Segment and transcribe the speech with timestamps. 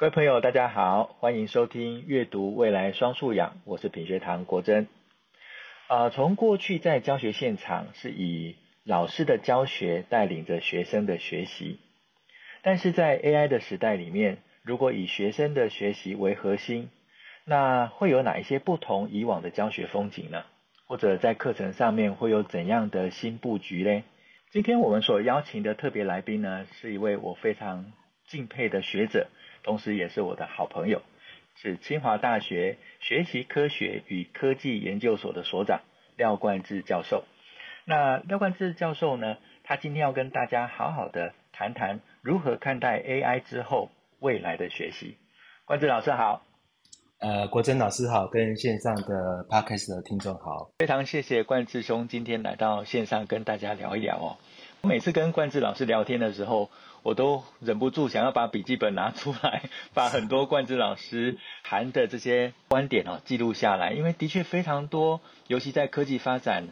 [0.00, 4.88] 各位朋友，大家好，欢迎收听阅读未来双素养，我是品学堂国珍。
[5.88, 11.80] 啊、呃，从过去在教学现场是以老师的教学带领着学生的学习，
[12.62, 16.88] 但是在 AI 的时代里面，如果以学生的学习为核心，
[17.44, 20.44] 那会有哪一些不同以往的教学风景呢？
[20.86, 24.02] 或者在课程上面会有怎样的新布局呢？
[24.50, 27.92] 今天我们所邀请的特别来宾呢，是一位我非常
[28.26, 29.28] 敬佩的学者。
[29.62, 31.02] 同时也是我的好朋友，
[31.56, 35.80] 是清华大学学习科学与科技研究所的所长
[36.16, 37.24] 廖冠志教授。
[37.84, 43.90] 那廖冠志教授呢，他今天要跟大家好好的谈谈如何看待 AI 之后
[44.20, 45.16] 未来的学习。
[45.64, 46.42] 冠志老师好，
[47.20, 54.36] 呃，国珍老师好，跟线上的 Podcast 的听众好，非常谢谢冠志兄今天来到线上跟大家聊一聊哦。
[54.82, 56.70] 我每次跟冠志老师聊天的时候，
[57.02, 66.68] 我都忍不住想要把笔记本拿出来，把很多冠志老师谈的这些观点哦记录下来，因为的确非常多，尤其在科技发展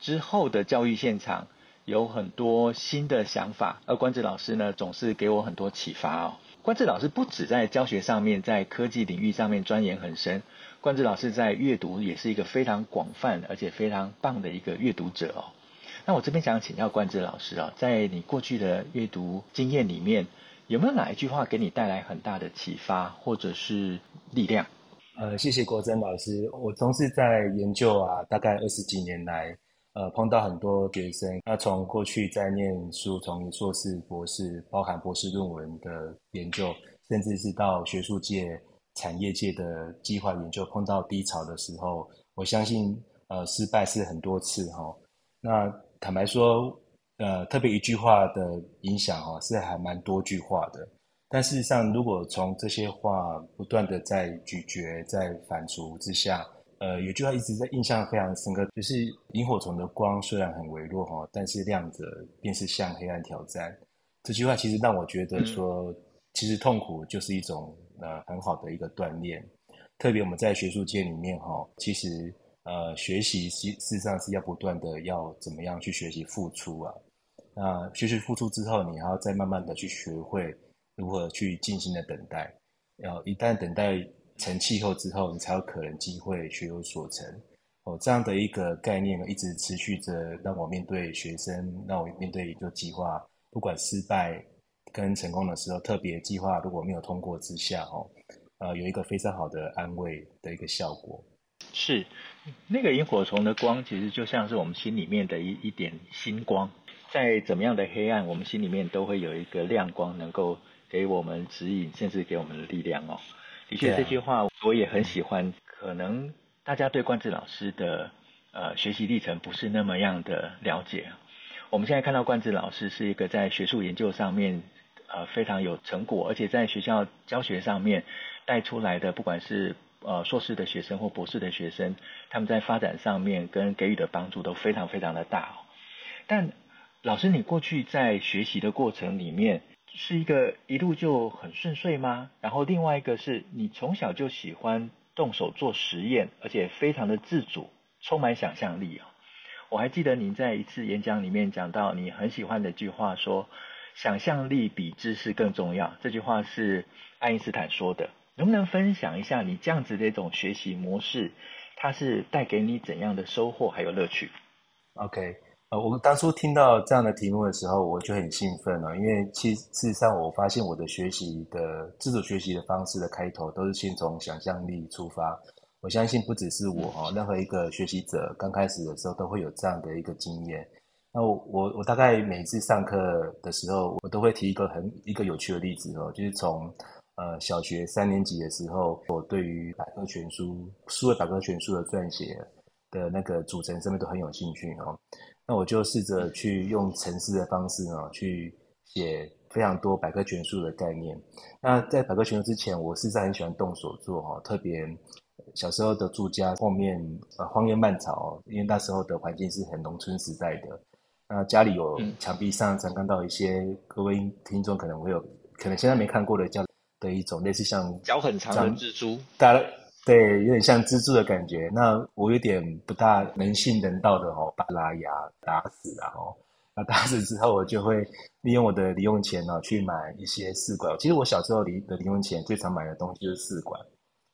[0.00, 1.46] 之后的教育现场，
[1.84, 6.36] 有很多新的想法，而冠志老师呢总是给我很多启发哦。
[6.62, 10.42] 冠志老师不止在教学上面，在科技领域上面钻研很深，
[10.80, 15.52] 冠志老师在阅读也是一个非常广泛而且非常棒的一个阅读者哦。
[16.04, 20.26] 那我这边想请教冠志老师啊，在你过去的阅读经验里面，
[20.66, 23.98] 有没有哪一句话给你带来很大的启发或者是
[24.32, 24.66] 力量？
[25.20, 26.50] 呃，谢谢国珍老师。
[26.52, 27.22] 我从事在
[27.56, 29.56] 研究啊，大概二十几年来，
[29.92, 31.28] 呃，碰到很多学生。
[31.44, 36.74] 那从过去在念书，从硕士、博士，包含博士论文的研究，
[37.08, 38.58] 甚至是到学术界、
[38.94, 44.96] 产业界的计划研究，碰到低潮的时候，我相信，呃，失败是很多次哈、
[45.40, 45.70] 那
[46.02, 46.76] 坦白说，
[47.18, 50.86] 呃，特别一句话的影响哈，是还蛮多句话的。
[51.28, 56.44] 但事实上，如果从这些话不断的在咀嚼、在反刍之下，
[56.78, 58.96] 呃，有句话一直在印象非常深刻，就是
[59.34, 62.04] 萤火虫的光虽然很微弱哈，但是亮着
[62.40, 63.72] 便是向黑暗挑战。
[64.24, 65.94] 这句话其实让我觉得说，
[66.34, 69.40] 其实痛苦就是一种呃很好的一个锻炼。
[69.98, 72.34] 特别我们在学术界里面哈，其实。
[72.64, 76.94] 呃，学习实事实上是要不断的要怎么样去学习付出啊？
[77.54, 80.54] 那学习付出之后，你还要再慢慢的去学会
[80.96, 82.54] 如何去静心的等待。
[82.98, 83.98] 要一旦等待
[84.38, 87.26] 成气候之后，你才有可能机会学有所成。
[87.82, 90.12] 哦，这样的一个概念呢，一直持续着
[90.44, 94.40] 让我面对学生，让我面对一个计划，不管失败
[94.92, 98.08] 跟成功的时候，特别计划如果没有通过之下，哦，
[98.58, 101.22] 呃，有一个非常好的安慰的一个效果。
[101.72, 102.06] 是，
[102.66, 106.70] 那个萤火虫的光，其实就像是我们心里面的一一点星光，
[107.10, 110.58] 在怎么样的黑暗，我们心里面都会有一个亮光，能够
[110.88, 113.20] 给我们指引，甚至给我们的力量哦。
[113.68, 115.52] 的确，这句话我也很喜欢。
[115.64, 118.12] 可能大家对冠志老师的
[118.52, 121.10] 呃学习历程不是那么样的了解。
[121.70, 124.62] 我们现在看到冠志老师是一个在学术研究上面
[125.08, 128.04] 呃非常有成果，而且在学校教学上面
[128.44, 129.74] 带出来的，不管是
[130.04, 131.96] 呃，硕士的学生或博士的学生，
[132.30, 135.56] 他们在发展上面跟给予的帮助都非常非常的大哦。
[136.26, 136.52] 但
[137.02, 142.30] 老师，你过去在学习的过程里面，是一个一路就很顺遂吗？
[142.40, 147.70] 然后另外一个是你从小就喜欢动手做实验，而且非常的自主，
[148.00, 149.08] 充满想象力啊。
[149.68, 153.48] 我还记得您在一次演讲里面讲到你很喜欢的一句话，说
[153.94, 155.94] 想象力比知识更重要。
[156.00, 156.84] 这句话是
[157.18, 158.10] 爱因斯坦说的。
[158.36, 161.32] 能不能分享一下你这样子的一种学习模式，
[161.76, 164.30] 它是带给你怎样的收获还有乐趣
[164.94, 165.20] ？OK，
[165.68, 175.38] 呃，我们当初听到这样的题目的时候，我就很兴奋了，因为其实事实上我发现我的学习的自主学习的方式的开头都是先从想象力出发。
[175.80, 180.66] 我相信不只是我哈，任何一个学习者刚开始的时候都会有这样的一个经验。
[181.12, 182.96] 那我我我大概每次上课
[183.42, 186.72] 的时候，我都会提一个很一个有趣的例子哦，就是从。
[187.16, 192.34] 呃，小学三年级的时候，我对于百科全书、书的百科全书的撰写
[192.90, 194.98] 的那个组成上面都很有兴趣哦。
[195.46, 201.20] 那我就试着去用程式的方式呢，去写非常多百科全书的概念。
[201.60, 204.82] 那在百科全书之前，我实在很喜欢动手做哈，特别
[205.54, 206.98] 小时候的住家后面
[207.36, 210.80] 呃荒烟蔓草，因为那时候的环境是很农村时代的。
[211.28, 214.16] 那家里有墙壁上常看到一些各位
[214.46, 215.20] 听众可能会有
[215.58, 216.64] 可能现在没看过的叫。
[217.02, 219.60] 的一种类似像脚很长的蜘蛛，大
[220.06, 221.70] 对，有点像蜘蛛的感觉。
[221.72, 225.10] 那我有点不大能信人道的哦，把它拉牙
[225.40, 226.36] 打死然后，
[226.74, 228.04] 那打死之后，我就会
[228.40, 230.96] 利用我的零用钱呢、哦，去买一些试管。
[230.98, 233.80] 其实我小时候零的零用钱最常买的东西就是试管，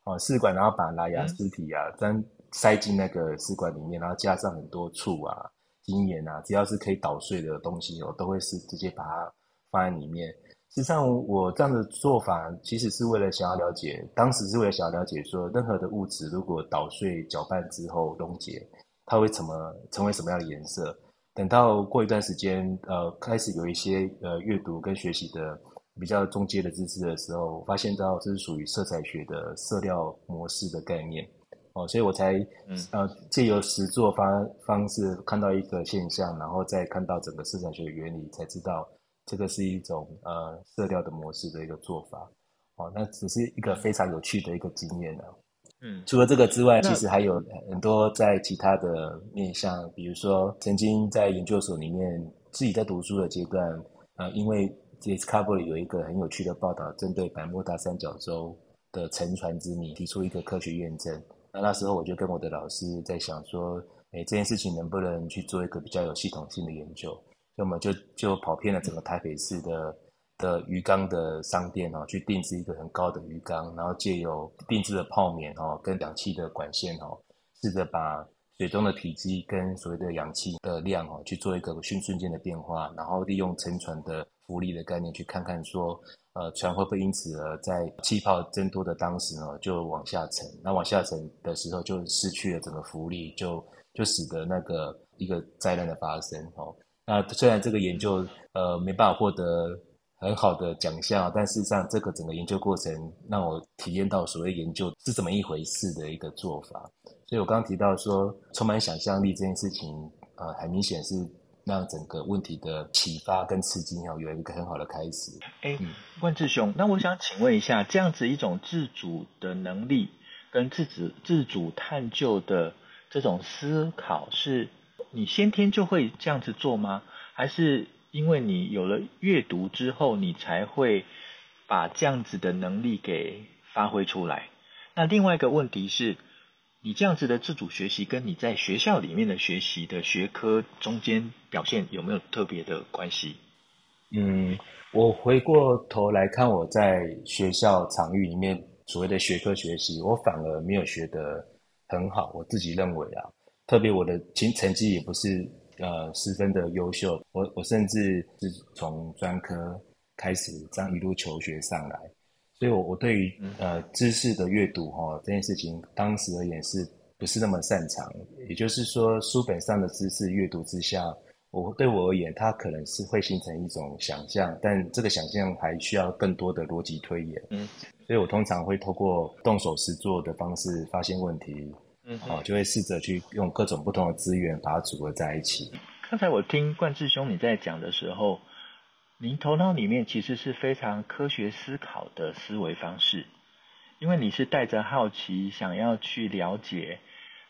[0.04, 5.50] 哦，试管，然后把拉牙尸体啊，粘塞进那个试管里面，然后加上很多醋啊、
[5.82, 9.32] 精盐啊，只要是可以捣碎的东西，我都会是直接把它
[9.70, 10.34] 放在里面。
[10.70, 18.64] 实际上，我这样的做法其实是为了想要了解，当时是为了想要了解说，任何的物质如果捣碎、搅拌之后溶解，
[19.06, 20.96] 它会怎么成为什么样的颜色？
[21.34, 25.58] 等到过一段时间，呃，开始有一些呃阅读跟学习的
[25.98, 31.26] 比较中阶的知识的时候，我发现到这是属于色彩学的色料模式的概念
[31.72, 32.34] 哦，所以我才
[32.90, 38.86] 呃借由实作方方式看到一个现象，然后再看到整个色彩学的原理，才知道
[39.28, 42.18] 这个是一种呃色调的模式的一个做法
[42.76, 45.24] 哦，那只是一个非常有趣的一个经验呢。
[45.82, 47.34] 嗯，除了这个之外，其实还有
[47.70, 53.62] 很多在其他的面向，比如说曾经在研究所里面自己在读书的阶段，
[54.16, 58.56] 呃，因为 Discovery 有一个很有趣的报道，针对百慕大三角洲
[58.90, 61.22] 的沉船之谜提出一个科学验证。
[61.52, 63.78] 那那时候我就跟我的老师在想说，
[64.12, 67.16] 哎，这件事情能不能去做一个比较有系统性的研究？
[67.58, 69.94] 那么就就跑遍了整个台北市的。
[70.40, 77.18] 的鱼缸的商店哦，去定制一个很高的鱼缸，然后借由定制的泡棉哦，跟氧气的管线哦，
[77.60, 78.24] 试着把
[78.56, 86.00] 水中的体积跟所谓的氧气的量哦，去做一个瞬瞬间的变化，然后利用沉船的浮力的概念，去看看说，
[86.34, 90.46] 呃，船会不会因此而在气泡增多的当时呢，就往下沉？
[90.62, 93.60] 那往下沉的时候，就失去了整个浮力，就
[93.92, 96.72] 就使得那个一个灾难的发生哦。
[97.08, 99.44] 那虽然这个研究呃没办法获得。
[100.20, 102.92] 很好的奖项，但事实上，这个整个研究过程
[103.30, 106.90] 让我体验到所谓研究是怎么一回事的一个做法。
[107.28, 109.94] 所以我刚刚提到说，充满想象力这件事情，
[110.34, 111.14] 呃，很明显是
[111.64, 115.30] 让整个问题的启发跟刺激哦，有一个很好的开始。
[115.62, 115.78] 哎，
[116.20, 120.08] 万志雄，那我想请问一下，这样子一种自主的能力
[120.50, 122.74] 跟自主自主探究的
[123.08, 124.68] 这种思考，是
[125.18, 127.02] 你先天就会这样子做吗？
[127.34, 127.88] 还是？
[128.10, 131.04] 因为你有了阅读之后，你才会
[131.66, 133.44] 把这样子的能力给
[133.74, 134.48] 发挥出来。
[134.94, 136.16] 那另外一个问题是，
[136.80, 143.36] 你这样子的自主学习，跟你在学校里面的学习的学科中间表现有没有特别的关系？
[144.16, 144.56] 嗯，
[144.92, 151.20] 我回过头来看我在学校场域里面所谓的学科学习，我反而没有学得
[151.88, 152.32] 很好。
[152.34, 153.28] 我自己认为啊，
[153.68, 155.48] 特别我的成成绩也不是。
[155.80, 159.80] 呃，十分的优秀，我我甚至是从专科
[160.16, 161.96] 开始这样一路求学上来，
[162.58, 166.84] 所以我我对于呃知识的阅读哈、哦、这件事情，当时而言是
[167.16, 168.12] 不是那么擅长？
[168.48, 171.00] 也就是说，书本上的知识阅读之下，
[171.52, 177.40] 我对我而言，它可能是会形成一种想象，但这个想象还需要更多的逻辑推演。
[177.50, 177.68] 嗯，
[178.04, 181.72] 所以我通常会透过动手实做的方式发现问题。
[182.10, 185.70] 嗯，好，就会试着去用各种不同的资源把它组合在一起。
[186.08, 188.40] 刚才我听冠志兄你在讲的时候，
[189.18, 193.26] 您头脑里面其实是非常科学思考的思维方式，
[193.98, 196.98] 因为你是带着好奇，想要去了解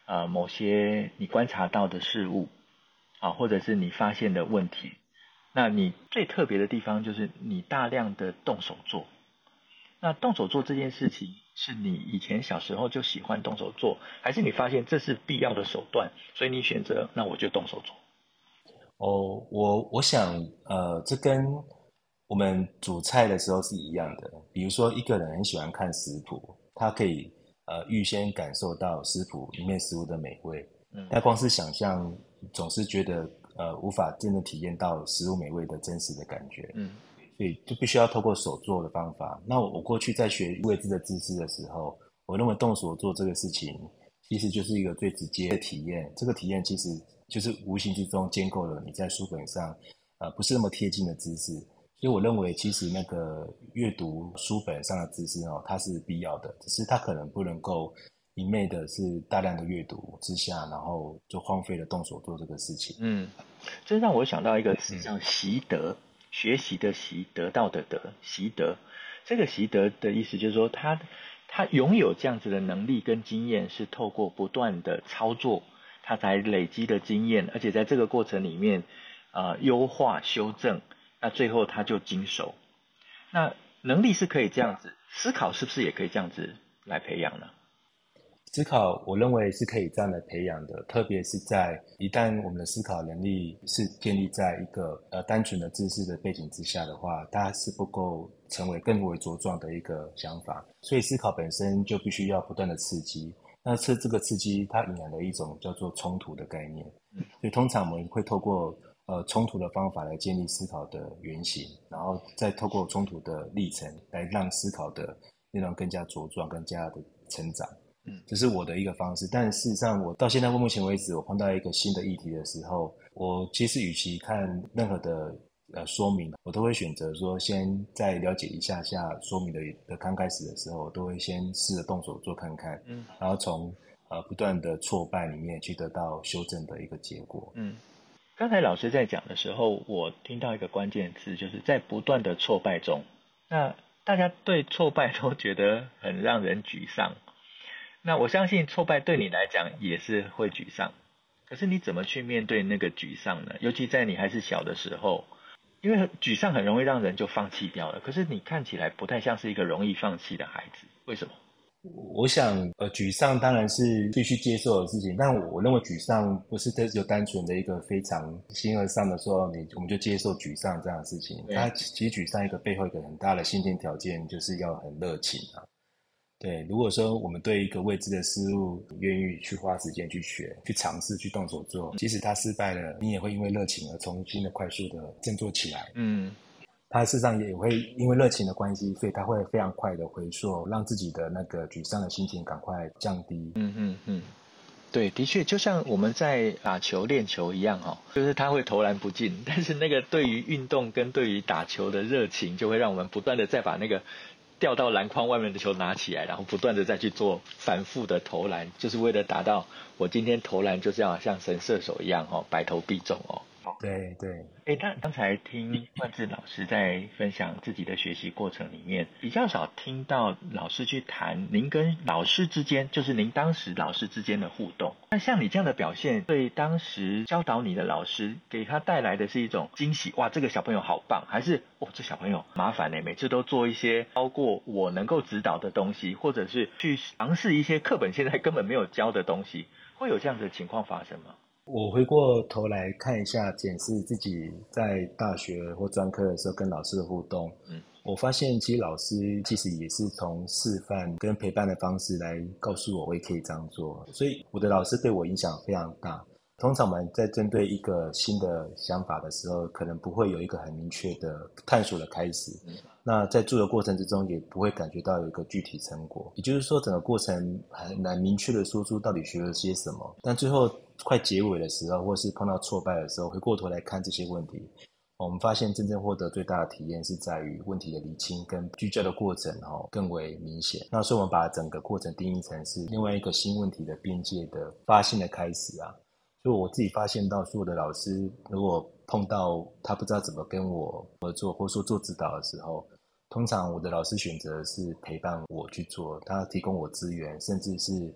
[0.07, 2.49] 呃某些你观察到的事物
[3.21, 4.91] 啊，或者是你发现的问题。
[5.53, 9.07] 那你最特别的地方就是你大量的动手做。
[10.01, 11.29] 那动手做这件事情，
[11.61, 17.93] 是你以前小时候就喜欢动手做，还是你发现这是必要的手段，所以你选择那我就动手做？
[18.99, 21.45] 哦，我我想，呃，这跟
[22.29, 24.31] 我们煮菜的时候是一样的。
[24.53, 27.29] 比如说，一个人很喜欢看食谱，他可以
[27.67, 32.17] 呃预先感受到食谱里面食物的美味，嗯，但光是想象，
[32.53, 36.93] 总是觉得呃无法真的体验到食物美味的真实的感觉，嗯。
[37.39, 39.41] 所以就必须要透过手做的方法。
[39.47, 43.79] 那我过去在学未知的知识的时候，我认为动手做这个事情，
[44.29, 46.13] 其实就是一个最直接的体验。
[46.17, 46.89] 这个体验其实
[47.29, 49.73] 就是无形之中建构了你在书本上，
[50.19, 51.53] 呃，不是那么贴近的知识。
[52.01, 57.95] 所以我认为，其实那个阅读书本上的知识哦，它是必要的，只是它可能不能够
[58.35, 62.97] 一昧的是大量的阅读之下，然后就荒废了动手做这个事情。
[63.01, 63.29] 嗯，
[63.87, 65.93] 这让我想到一个词叫习得。
[65.93, 65.97] 嗯
[66.31, 68.77] 学习的习，得到的得，习得。
[69.25, 71.01] 这个习得的意思就是说他，
[71.49, 75.63] 他拥有这样子的能力跟经验，是透过不断的操作，
[76.03, 78.85] 他才累积的经验，而且在这个过程里面，
[79.31, 80.81] 啊、优化修正，
[81.21, 82.55] 那最后他就精熟。
[83.31, 87.51] 那能力是可以这样子，思考是不是也可以这样子来培养呢？
[88.53, 100.67] 思考，我认为是可以这样来培养的，特别是在一旦我们的思考能力是建立在一个呃单纯的知识的背景之下的话，它是不够成为更为茁壮的一个想法。
[100.81, 103.33] 所以思考本身就必须要不断的刺激。
[103.63, 106.85] 那这这个刺激，它引来了一种叫做冲突的概念。
[107.41, 108.77] 所以通常我们会透过
[109.07, 115.17] 呃冲突的方法来建立思考的原型，然后再透过冲突的历程来让思考的
[115.51, 116.97] 内容更加茁壮、更加的
[117.29, 117.69] 成长。
[118.09, 124.41] 嗯，这是我的一个方式，但事实上，我到现在目前为止，我碰到一个新的议题的时候，我其实与其看
[124.75, 125.35] 任何的
[125.75, 133.75] 呃说明，我都会选择说，先再了解一下下说明的的刚开始的时候，我都会先试着动手做看看，嗯，然后从
[134.09, 137.53] 呃不断的挫败里面去得到修正的一个结果。
[137.55, 137.77] 嗯，
[138.37, 143.03] 刚才老师在讲的时候，我听到一个关键词，就是在不断的挫败中，
[143.51, 143.75] 那
[144.05, 147.15] 大家对挫败都觉得很让人沮丧。
[148.09, 150.93] 那我相信挫败对你来讲也是会沮丧，
[151.47, 153.55] 可是你怎么去面对那个沮丧呢？
[153.61, 155.27] 尤其在你还是小的时候，
[155.83, 158.01] 因为沮丧很容易让人就放弃掉了。
[158.01, 161.35] 可是你看起来不太像是一个容易放弃的孩子，为什么？
[162.15, 171.37] 我想，呃，沮丧当然是必须接受的事情，但我认为沮丧不是只有单纯的一个非常形而上的说，你我们就接受沮丧这样的事情。
[171.55, 175.61] 它其实沮丧一个背后一个很大的先天条件，就是要很热情啊。
[176.41, 185.91] 对，如果说我们对一个未知的事物愿意去花时间去学、去尝试、去动手做，即使它失败了，你也会因为热情而重新的快速的振作起来。
[185.95, 186.33] 嗯，
[186.91, 193.51] 他事实上也会因为热情的关系，所以他会非常快的回溯，让自己的那个沮丧的心情赶快降低。
[193.57, 194.23] 嗯嗯嗯，
[194.93, 204.03] 对，的确，就像我们在打球、练球一样哦，就是他会投篮不进， 但是那个对于运动跟对于打球的热情，就会让我们不断的再把那个。
[204.59, 213.43] 掉到篮筐外面的球拿起来，然后不断的再去做反复的投篮，就是为了达到我今天投篮就是要像神射手一样哦，百投必中哦。
[213.81, 224.95] 对对，哎，但刚才听万志老师在分享自己的学习过程里面，比较少听到老师去谈您跟老师之间，就是您当时老师之间的互动。
[225.11, 241.35] 那像你这样的表现，对当时教导你的老师，给他带来的是一种惊喜，哇，这个小朋友好棒，还是哦，这小朋友麻烦呢，每次都做一些超过我能够指导的东西，或者是去尝试一些课本现在根本没有教的东西，会有这样的情况发生吗？
[241.71, 254.03] 我回过头来看一下，检视自己在大学或专科的时候跟老师的互动，嗯，我发现其实老师其实也是从示范跟陪伴的方式来告诉我，我也可以这样做。
[254.13, 256.25] 所以我的老师对我影响非常大。
[256.57, 262.51] 通常我们在针对一个新的想法的时候，可能不会有一个很明确的探索的开始。
[263.09, 266.31] 那在做的过程之中，也不会感觉到有一个具体成果。
[266.35, 270.17] 也就是说，整个过程很难明确的说出到底学了些什么。
[270.21, 270.69] 但最后，
[271.05, 274.69] 快结尾的时候，或是碰到挫败的时候，回过头来看这些问题，
[275.17, 280.87] 我们发现真正获得最大的体验是在于问题的厘清跟聚焦的过程，哈，更为明显。
[280.93, 285.97] 那所以我们把整个过程定义成是另外一个新问题的边界的发现的开始啊。
[286.43, 292.87] 所以我自己发现到，所有的老师如果碰到他不知道怎么跟我合作，或者说做指导的时候，
[293.31, 298.15] 通常我的老师选择是陪伴我去做，他提供我资源，甚至是。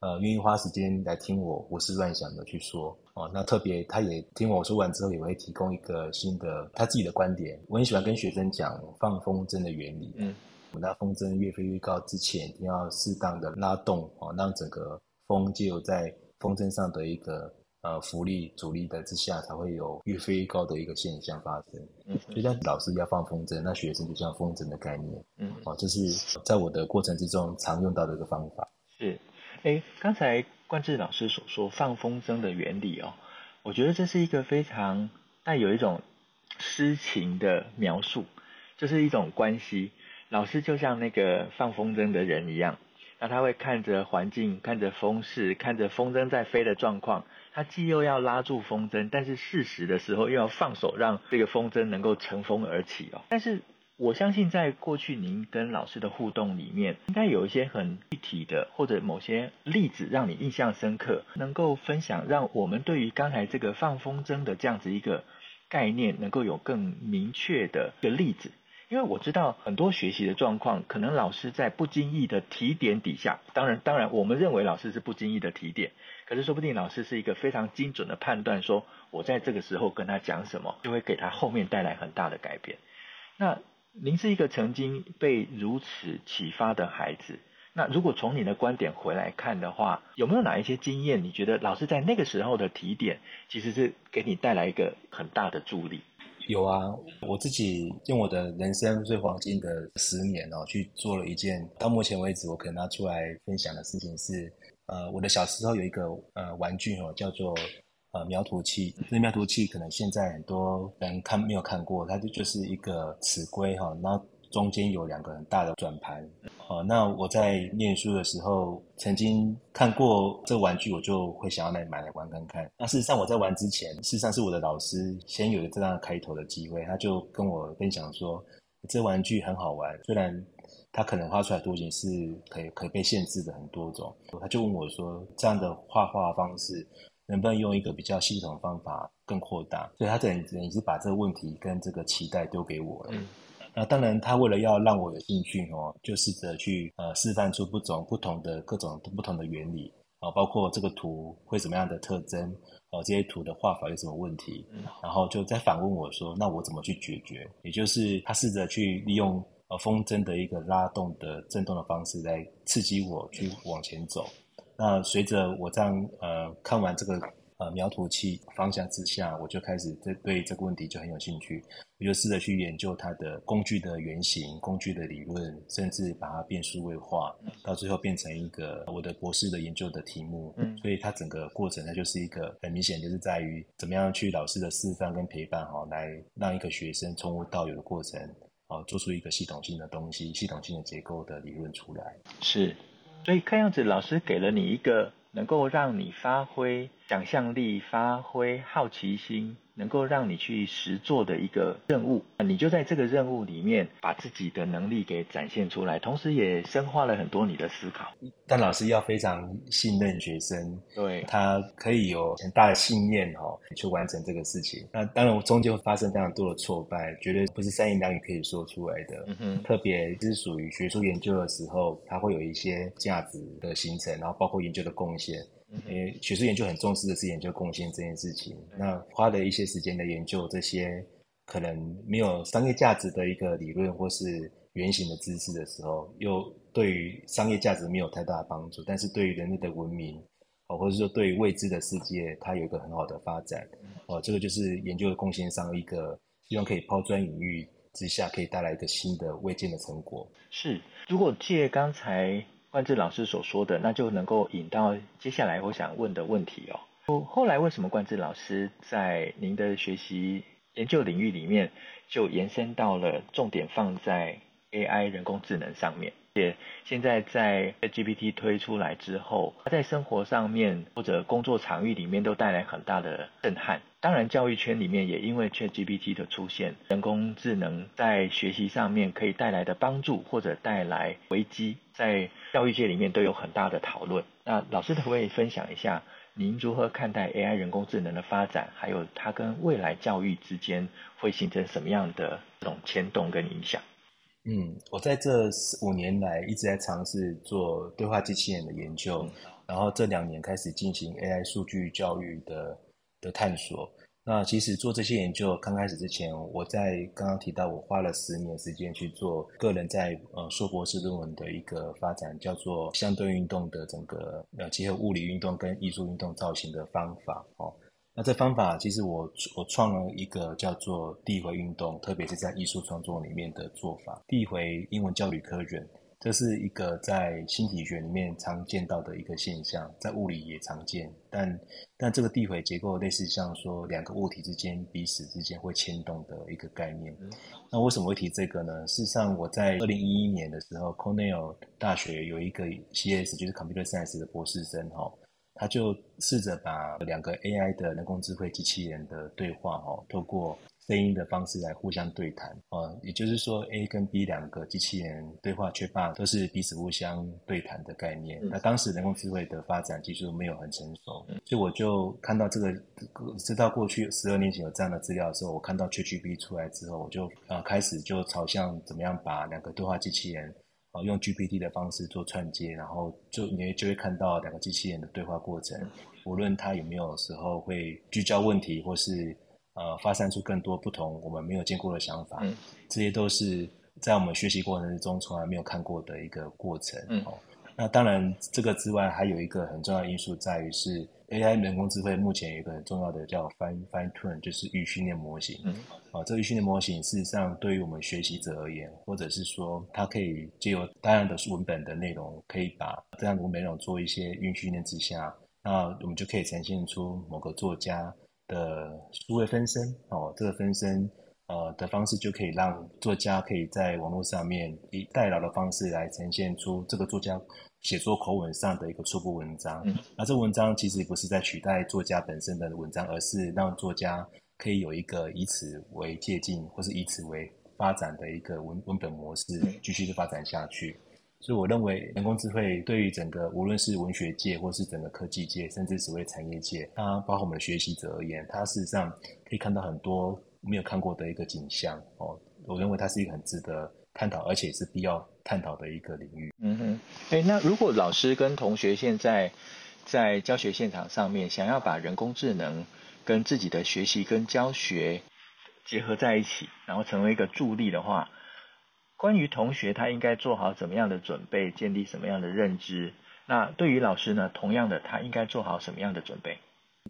[0.00, 3.28] 呃，愿意花时间来听我胡思乱想的去说哦。
[3.34, 7.60] 那特别，他也听我说完之后，也会提供一个新的他自己的观点。
[7.66, 10.14] 我很喜欢跟学生讲放风筝的原理。
[10.16, 10.32] 嗯，
[10.70, 14.96] 那风筝越飞越高之前，一定要适当的拉动哦，让整个
[15.26, 21.88] 风就有在风筝上的一个呃浮力阻力的之下，才会有越飞越高的一个现象发生。
[22.06, 25.24] 嗯，就像，老师要放风筝，那学生就像风筝的概念。
[25.38, 26.00] 嗯，哦，这是
[26.44, 28.68] 在我的过程之中常用到的一个方法。
[28.98, 29.18] 是。
[29.64, 33.14] 哎，刚才冠志老师所说放风筝的原理哦，
[33.64, 35.10] 我觉得这是一个非常
[35.42, 36.00] 带有一种
[36.58, 38.24] 诗情的描述，
[38.76, 39.90] 就是一种关系。
[40.28, 42.78] 老师就像那个放风筝的人一样，
[43.20, 53.22] 那他会看着环境，看着风势，看着风筝在飞的状况，他既又要拉住风筝，但是适时的时候又要放手，让这个风筝能够乘风而起哦。
[53.28, 53.62] 但是
[53.96, 65.24] 我相信，在过去您跟老师的互动里面，应该有一些很具体的，或者某些例子让你印象深刻，能够分享，让我们对于刚才这个放风筝的这样子一个
[65.68, 68.52] 概念，能够有更明确的一个例子。
[68.88, 75.92] 因为我知道很多学习的状况，可能老师在不经意的提点底下，当然，当然，我们认为老师是不经意的提点，
[76.26, 82.78] 可是说不定老师是一个非常精准的判断，说我在这个时候跟他讲什么，就会给他后面带来很大的改变。
[83.36, 83.58] 那
[83.92, 87.40] 您是一个曾经被如此启发的孩子，
[87.74, 93.18] 那如果从你的观点回来看的话，有没有哪一些经验，你觉得老师在那个时候的提点，
[93.50, 96.00] 其实是给你带来一个很大的助力？
[96.48, 104.50] 有啊，我自己用我的人生最黄金的十年哦，去做了一件到目前为止我可能拿出来分享的事情是，
[104.86, 107.54] 呃，我的小时候有一个呃玩具哦，叫做
[108.12, 108.94] 呃描图器。
[109.10, 114.24] 那描图器可能现在很多人看没有看过，它就就是一个尺规哈，然后。
[114.50, 116.26] 中间有两个很大的转盘，
[116.68, 122.70] 哦，那我在念书的时候曾经看过这玩具，我就会想要来买来玩看看。
[122.78, 128.44] 那事实上我在玩之前，事实上是我的老师先有了这样开头的机会，他就跟我分享说，
[128.88, 130.44] 这玩具很好玩，虽然
[130.92, 132.08] 它可能画出来图形是
[132.48, 136.86] 可以可以被限制的很多种，他就问我说，这样的画画方式
[137.26, 139.90] 能不能用一个比较系统的方法更扩大？
[139.98, 143.12] 所以他等于等于是把这个问题跟这个期待丢给我了。
[143.78, 152.52] 那当然，他为了要让我有兴趣哦，就试着去呃示范出不同不同的各种不同的原理啊，包括这个图会什么样的特征
[152.90, 154.66] 哦，这些图的画法有什么问题，
[155.00, 157.48] 然后就在反问我说，那我怎么去解决？
[157.62, 164.26] 也就是他试着去利用呃风筝的一个拉动的震动的方式来刺激我去往前走。
[164.76, 167.16] 那随着我这样呃看完这个。
[167.58, 171.60] 呃，描图器方向之下，我就开始对对这个问题就很有兴趣，
[171.98, 177.34] 我就试着去研究它的工具的原型、工具的理论，甚至把它变数位化，
[177.64, 180.54] 到最后变成一个我的博士的研究的题目。
[180.56, 188.20] 嗯，所以它整个过程它就是一个很明显，就是在于怎么样去老师的示范跟陪伴哈，来让一个学生从无到有的过程，
[188.68, 192.14] 啊，做出一个系统性的东西、系统性的结构的理论出来。
[192.40, 192.76] 是，
[193.24, 195.12] 所以看样子老师给了你一个。
[195.30, 208.12] 能够让你发挥想象力、发挥好奇心，能够让你去实做的一个任务，你就在这个任务里面把自己的能力给展现出来，同时也深化了很多你的思考。
[208.46, 214.86] 但老师要非常信任学生，对，他可以有很大的信念哈，去完成这个事情。
[214.92, 219.24] 那当然，中间会发生非常多的挫败，绝对不是三言两语可以说出来的。
[219.28, 225.38] 嗯哼，特别是属于学术研究的时候，它会有一些价值的形成，然后包括研究的贡献。
[225.86, 231.04] 因为学术研究很重视的是研究贡献这件事情，那花了一些时间的研究这些
[231.44, 236.42] 可能没有商业价值的一个理论或是原型的知识的时候，又
[236.72, 240.18] 对于商业价值没有太大的帮助，但是对于人类的文明，
[240.68, 243.68] 哦，或者说对于未知的世界，它有一个很好的发展，
[244.06, 250.26] 哦，这个就是研究的贡献上一个希望可以抛砖引玉之下，可以带来一个新的未见的成果。
[250.50, 252.42] 是，如果借刚才。
[252.70, 257.24] 冠志老师所说的，那就能够引到接下来我想问的问题哦。
[257.24, 261.70] 后来为什么冠志老师在您的学习研究领域里面，
[262.08, 264.38] 就延伸到了重点放在
[264.70, 266.12] AI 人工智能上面？
[266.34, 266.54] 也
[266.84, 273.80] 现在在 GPT 推出来之后，它在生活上面或者工作场域里面都带来很大的震撼。
[274.00, 284.24] 当然，教育圈里面也因为 ChatGPT 的出现，人工智能在学习上面可以带来的帮助或者带来危机，在教育界里面都有很大的讨论。
[284.44, 293.82] 那老师可不可以分享一下，您如何看待 AI 人工智能的发展，还有它跟未来教育之间会形成什么样的这种牵动跟影响？
[294.44, 295.50] 嗯，我在这
[295.82, 299.32] 五年来一直在尝试做对话机器人的研究，嗯、
[299.66, 302.78] 然后这两年开始进行 AI 数据教育的。
[303.20, 303.90] 的探索。
[304.24, 317.72] 那其实做这些研究刚开始之前，我在刚刚提到，我花了十年时间去做个人在呃硕博士论文的一个发展，叫做相对运动的整个呃结合物理运动跟艺术运动造型的方法哦。
[318.14, 324.22] 那这方法其实我我创了一个叫做递回运动，特别是在艺术创作里面的做法。
[324.28, 325.86] 递回英文叫 recursion。
[326.20, 331.60] 这是一个在星体学里面常见到的一个现象，在物理也常见，但
[331.96, 337.16] 但这个地回结构类似像说两个物体之间彼此之间会牵动的一个概念。
[337.70, 338.84] 那为什么会提这个呢？
[338.88, 345.12] 事实上，我在二零一一年的时候，Cornell 大学有一个 CS 就是 Computer Science 的博士生哈，
[345.54, 358.40] 他就试着把两个 AI 的人工智慧机器人的对话哈，透过声音的方式来互相对谈，呃，也就是说，A 跟 B 两个机器人对话，却把都是彼此互相对谈的概念。
[358.42, 362.72] 嗯、那当时人工智慧的发展技术没有很成熟，嗯、所以我就看到这个，
[363.38, 370.54] 知道过去十二年前有这样的资料的时候，我看到 ChatGPT 出来之后，我就呃开始就朝向怎么样把两个对话机器人，
[370.92, 375.78] 呃，用 GPT 的方式做串接，然后就你就会看到两个机器人的对话过程，
[376.24, 379.36] 无论它有没有时候会聚焦问题或是。
[379.78, 382.42] 呃，发散出更多不同我们没有见过的想法，
[382.88, 383.68] 这些都是
[384.00, 387.00] 在我们学习过程中从来没有看过的一个过程。
[387.24, 387.38] 哦，
[387.76, 395.60] 那当然，这个之外还有一个很重要的因素在于是 AI 人工智慧目前有一个很重要的叫 fine fine tune，就是预训练模型。
[395.64, 395.72] 嗯，
[396.10, 408.12] 啊，这个预训练模型事实上对于我们学习者而言，或者是说它可以借由大量的文本的内容，可以把这样的文本内容做一些预训练之下，那我们就可以呈现出某个作家
[408.48, 409.94] 的数位分身。
[410.08, 411.08] 哦，这个分身。
[411.48, 417.40] 呃的方式就可以让作家可以在网络上面以代劳的方式来呈现出这个作家
[417.80, 419.82] 写作口吻上的一个初步文章。
[419.86, 431.00] 嗯，那这文章其实不是在取代作家本身的文章，而是让作家可以有一个以此为借鉴，或是以此为发展的一个文文本模式，继续的发展下去。
[431.40, 439.10] 所以我认为人工智慧对于整个无论是文学界，或是整个科技界，甚至所谓产业界，它包括我们的学习者而言，它事实上
[439.44, 440.38] 可以看到很多。
[440.60, 446.52] 没有看过的一个景象哦，我认为它是一个很值得探讨，而且是必要探讨的一个领域。
[446.60, 449.52] 嗯哼，哎，那如果老师跟同学现在
[450.04, 452.84] 在教学现场上面，想要把人工智能
[453.24, 455.22] 跟自己的学习跟教学
[455.86, 458.28] 结合在一起，然后成为一个助力的话，
[459.18, 463.12] 关于同学他应该做好怎么样的准备，建立什么样的认知？
[463.46, 466.56] 那对于老师呢，同样的，他应该做好什么样的准备？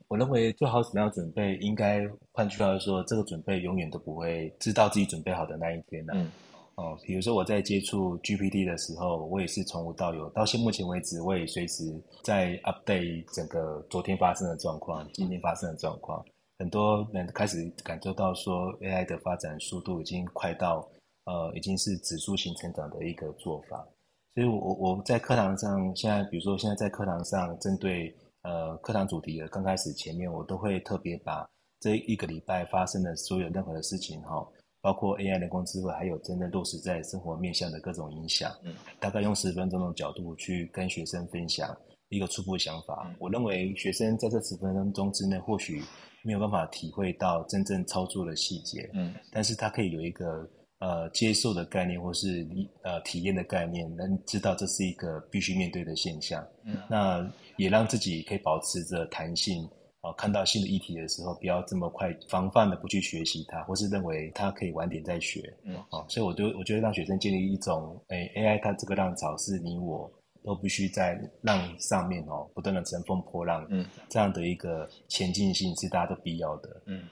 [0.09, 2.01] 我认为做好什么样的准备，应该
[2.33, 6.17] 换句话说，这个准备永远都不会知道自己准备好的那一天呢、啊。
[6.17, 6.31] 嗯。
[6.77, 11.83] 哦，比如说我在接触 GPT 的时候，我也是从无到有，到现目前为止，我也随时
[12.23, 16.25] 在 update 整个昨天发生的状况，今天发生的状况。
[16.59, 20.89] 很多人开始感受到说，AI 的发展速度已经快到
[21.29, 23.87] 呃，已经是指数型成长的一个做法。
[24.35, 28.17] 所以我，我我在课堂上，现在比如说现在在课堂上针对。
[28.43, 31.47] 呃，课堂主题的刚开始前面，我都会特别把
[31.81, 34.47] 这一个礼拜发生的所有任何的事情哈，
[34.81, 41.77] 包括 AI 人工智慧，还有真正落实在生活面向的各种影响，嗯，大概用十分钟的角度去跟学生分享
[42.11, 43.07] 一个初步想法。
[43.09, 45.83] 嗯，我认为学生在这十分钟之内，或许
[46.23, 50.49] 没有办法体会到真正操作的细节，嗯，但是他可以有一个。
[50.81, 52.47] 呃，接受的概念或是
[52.83, 56.47] 呃体验的概念，能知道这是一个必须面对的现象。
[56.65, 59.65] 嗯，那也让自己可以保持着弹性
[60.01, 65.53] 啊、呃，看到新的议题的时候，不要这么快防范的不去学习它，或是认为它可以晚点再学。
[65.65, 70.09] 嗯，啊，所以我就我觉得让学生建立一种，哎，AI 它这个浪潮是你我
[70.45, 73.67] 都必须在浪上面哦，不断的乘风破浪。
[73.69, 76.83] 嗯，这样的一个前进性是大家都必要的。
[76.87, 77.03] 嗯。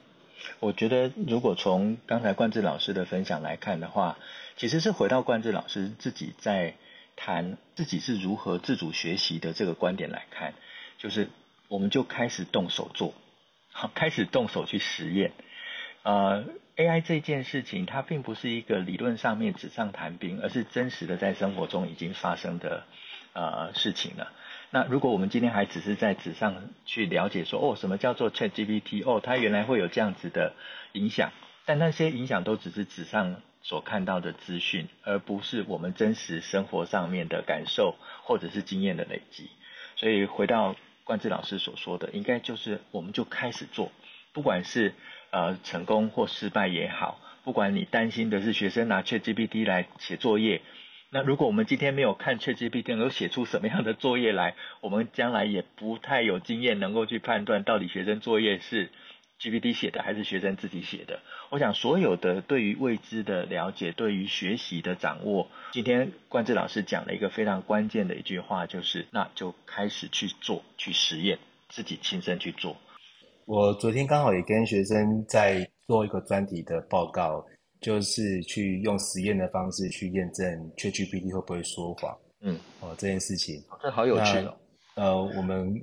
[0.59, 4.17] 我觉得，如果从刚才冠志老师的分享来看的话，
[4.55, 6.75] 其实是回到冠志老师自己在
[7.15, 10.53] 谈自己是如何自主学习的这个观点来看，
[10.97, 11.29] 就是
[11.67, 13.13] 我们就开始动手做，
[13.71, 15.31] 好，开始动手去实验。
[16.03, 16.45] 呃
[16.77, 22.85] ，AI 这件事情，它并不是一个理论上面纸上谈兵，而是真实的在生活中已经发生的
[23.33, 24.31] 呃事情了。
[24.69, 29.01] 那如果我们今天还只是在纸上去了解说，哦，什么叫做 ChatGPT？
[29.05, 30.53] 哦，它原来会有这样子的
[30.91, 31.31] 影响，
[31.65, 39.49] 但那些影响都只是纸上所看到的资讯，而不是我们真实生活上面的感受或者是经验的累积。
[39.95, 40.75] 所以回到
[41.05, 43.91] 冠志老师所说的，应该就是我们就开始做，
[44.33, 44.93] 不管是
[45.31, 50.61] 呃成功或失败也好，不管你担心的是学生拿 ChatGPT 来写作业。
[51.09, 58.91] 那如果我们今天没有看 ChatGPT 能够写出什么样的作业来，我们将来也不太有经验能够去判断到底学生作业是
[59.39, 61.21] GPT 写的还是学生自己写的。
[61.49, 71.39] 我想所有的对于未知的了解，对于学习的掌握，今天冠志老师讲了一个非常关键的一句话，就是那就开始去做，去实验，
[71.69, 72.75] 自己亲身去做。
[73.45, 77.45] 我昨天刚好也跟学生在做一个专题的报告。
[77.79, 84.57] 就是去用实验的方式去验证 ChatGPT 会不会说谎，嗯，哦，这件事情，这好有趣哦。
[84.95, 85.79] 呃，我们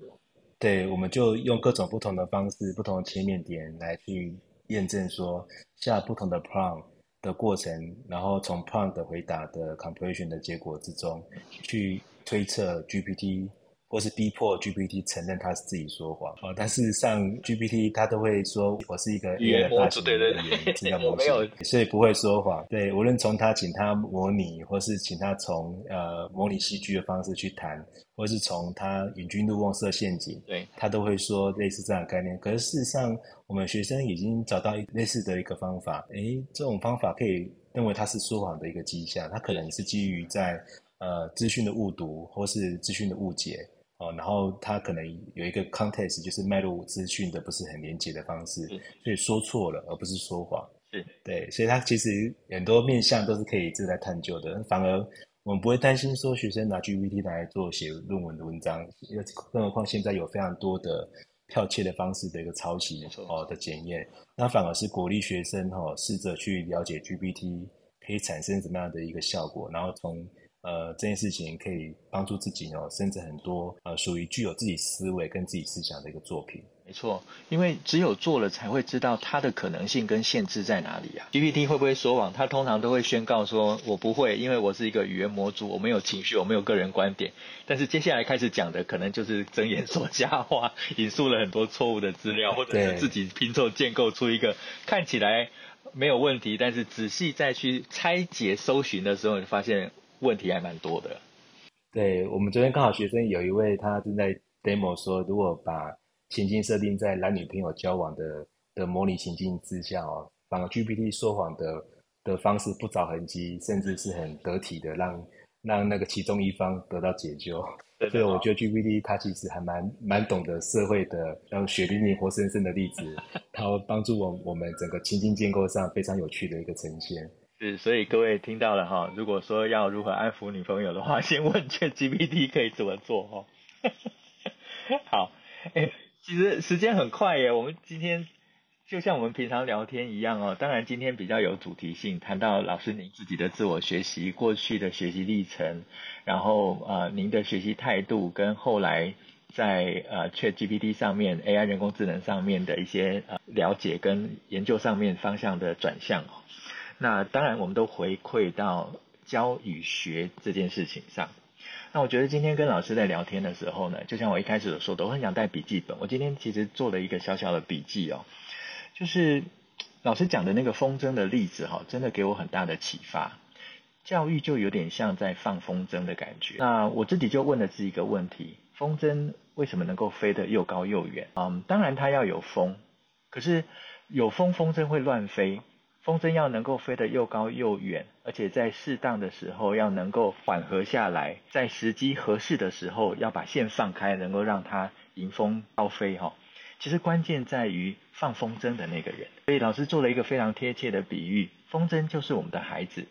[0.58, 4.34] 对，我们就用各种不同的方式、不同的切面点来去
[4.68, 6.84] 验证说，下不同的 prompt
[7.22, 11.22] 的过程，然后从 prompt 的回答的 comprehension 的结果之中
[11.62, 13.48] 去推测 GPT。
[13.94, 22.66] 或是逼迫 GPT 承认他是自己说谎哦，但事实上 GPT 他都会说，我是一个 AI 的大型语言资料模型，所以不会说谎。
[22.68, 32.36] 对，无论从他请他模拟，或是请他从呃模拟戏剧的方式去谈，或是从他引君入瓮设陷阱，对，他都会说类似这样的概念。
[32.40, 40.60] 可是事实上，我们学生已经找到类似的一个方法，诶，这种方法可以认为他是说谎的一个迹象，他可能是基于在
[40.98, 43.64] 呃资讯的误读或是资讯的误解。
[43.98, 48.66] 哦，然后他可能有一个 context，就是脉络资讯的不是很连接的方式，
[49.04, 50.68] 所以说错了，而不是说谎。
[50.92, 54.62] 是对，所以他其实很多面向都是可以一直在探究的。
[54.64, 54.98] 反而
[55.44, 59.16] 我们不会担心说学生拿 GPT 来做写论文的文章，因
[59.52, 61.08] 更何况现在有非常多的
[61.52, 64.04] 剽窃的方式的一个抄袭哦的检验，
[64.36, 67.64] 那反而是鼓励学生哦试着去了解 GPT
[68.04, 70.26] 可以产生什么样的一个效果，然后从。
[70.64, 76.62] 呃，这件事情可以帮助自己哦，甚至很多呃，属于具有自己思维跟自己思想的一个作品。
[76.86, 81.28] 没错，因为只有做了才会知道它的可能性跟限制在哪里啊。
[81.32, 82.32] GPT 会不会说谎？
[82.32, 87.32] 它通常都会宣告说：“我不会，因为我是一个语言模组，我没有情绪，我没有个人观点。”
[87.66, 95.50] 但是接下来开始讲的可能就是睁眼说瞎话，引述了很多错误的资料，或者是自己拼凑建构出一个看起来
[95.92, 99.90] 没有问题，但是仔细再去拆解搜寻的时候，你发现。
[100.24, 101.10] 问题还蛮多的。
[101.92, 105.94] 对，我们昨天刚好学生有一位，他正在 demo 说，如果把
[106.30, 111.84] 情境设定在男女朋友交往的的模拟情境之下哦，反而 GPT 说谎的
[112.24, 115.12] 的方式不着痕迹，甚至是很得体的让，
[115.62, 117.64] 让让那个其中一方得到解救。
[117.96, 123.04] 对，所以我觉得 GPT 它其实还蛮蛮懂得社会的，让血淋淋活生生的例子，
[123.52, 127.30] 它会帮助我我们整个情境建构上非常有趣的一个呈现。
[127.64, 133.46] 是，所以各位听到了哈，如果说要如何安抚女朋友的话，先问 ChatGPT 可以怎么做哈。
[135.06, 135.32] 好，
[135.72, 138.28] 哎，其实时间很快耶，我们今天
[138.86, 140.54] 就像我们平常聊天一样哦。
[140.58, 145.84] 当然今天比较有主题性，谈到老师您自己的自我学习、过去的学习历程，
[146.26, 149.14] 然后呃您的学习态度跟后来
[149.54, 156.43] 在呃 ChatGPT 上面 AI 人工智能上面的一些呃了解跟研究上面方向的转向哦。
[156.98, 158.92] 那当然，我们都回馈到
[159.26, 161.28] 教与学这件事情上。
[161.92, 165.96] 那我觉得今天跟老师在聊天的时候呢，就像我一开始所说的，我很想带笔记本。
[166.00, 168.24] 我今天其实做了一个小小的笔记哦，
[168.94, 169.44] 就是
[170.02, 173.38] 老师讲的那个风筝的例子哈，真的给我很大的启发。
[174.04, 176.56] 教育就有点像在放风筝的感觉。
[176.58, 181.28] 那我自己就问了自己一个问题：风筝为什么能够飞得又高又远？
[181.34, 182.76] 嗯，当然它要有风，
[183.30, 183.64] 可是
[184.08, 185.60] 有风，风筝会乱飞。
[186.04, 196.34] 风筝要能够飞得又高又远，而且在适当的时候要能够缓和下来，在时机合适的时候要把线放开，能够让它迎风高飞哈。
[196.78, 199.28] 其实关键在于放风筝的那个人。
[199.46, 203.06] 所以老师做了一个非常贴切的比喻，风筝就是我们的孩子，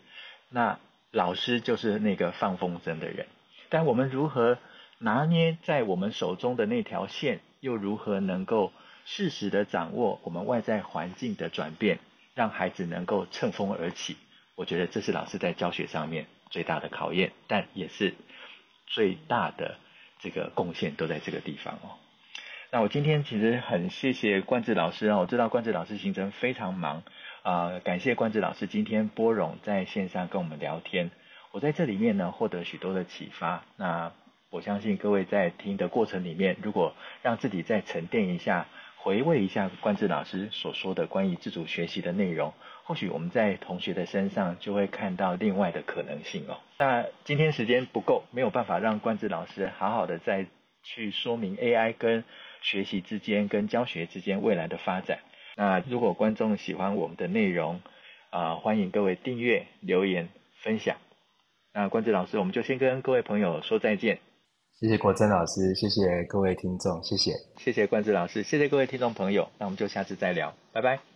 [0.48, 0.78] 那
[1.10, 3.26] 老师就是那个放风筝的人。
[3.70, 4.56] 但我们如何
[4.98, 8.72] 拿捏在我们手中的那条线，又如何能够
[9.04, 11.98] 适时的掌握我们外在环境的转变？
[12.34, 14.16] 让孩子能够乘风而起，
[14.56, 18.14] 我觉得这是老师在教学上面最大的考验，但也是
[18.86, 19.76] 最大的
[20.18, 21.94] 这个贡献都在这个地方哦。
[22.72, 27.04] 那我今天其实很谢谢冠志老师啊，我知道冠志老师行程非常忙
[27.42, 31.12] 啊，感谢冠志老师今天拨冗在线上跟我们聊天，
[31.52, 33.64] 我在这里面呢获得许多的启发。
[33.76, 34.10] 那
[34.50, 38.66] 我相信各位在听的过程里面，如果让自己再沉淀一下。
[39.04, 46.56] 回味一下冠志老师所说的关于自主学习的内容，或许我们在同学的身上就会看到另外的可能性哦。
[46.78, 50.46] 那今天时间不够，没有办法让冠志老师好好的再
[50.82, 52.24] 去说明 AI 跟
[52.62, 55.18] 学习之间、跟教学之间未来的发展。
[55.54, 57.82] 那如果观众喜欢我们的内容，
[58.30, 60.30] 啊、欢迎各位订阅、留言、
[60.62, 60.96] 分享。
[61.74, 64.20] 那冠志老师，我们就先跟各位朋友说再见。
[64.80, 71.13] 谢谢国珍老师，谢谢各位听众，谢谢，谢谢冠志老师，谢谢各位听众朋友，那我们就下次再聊，拜拜。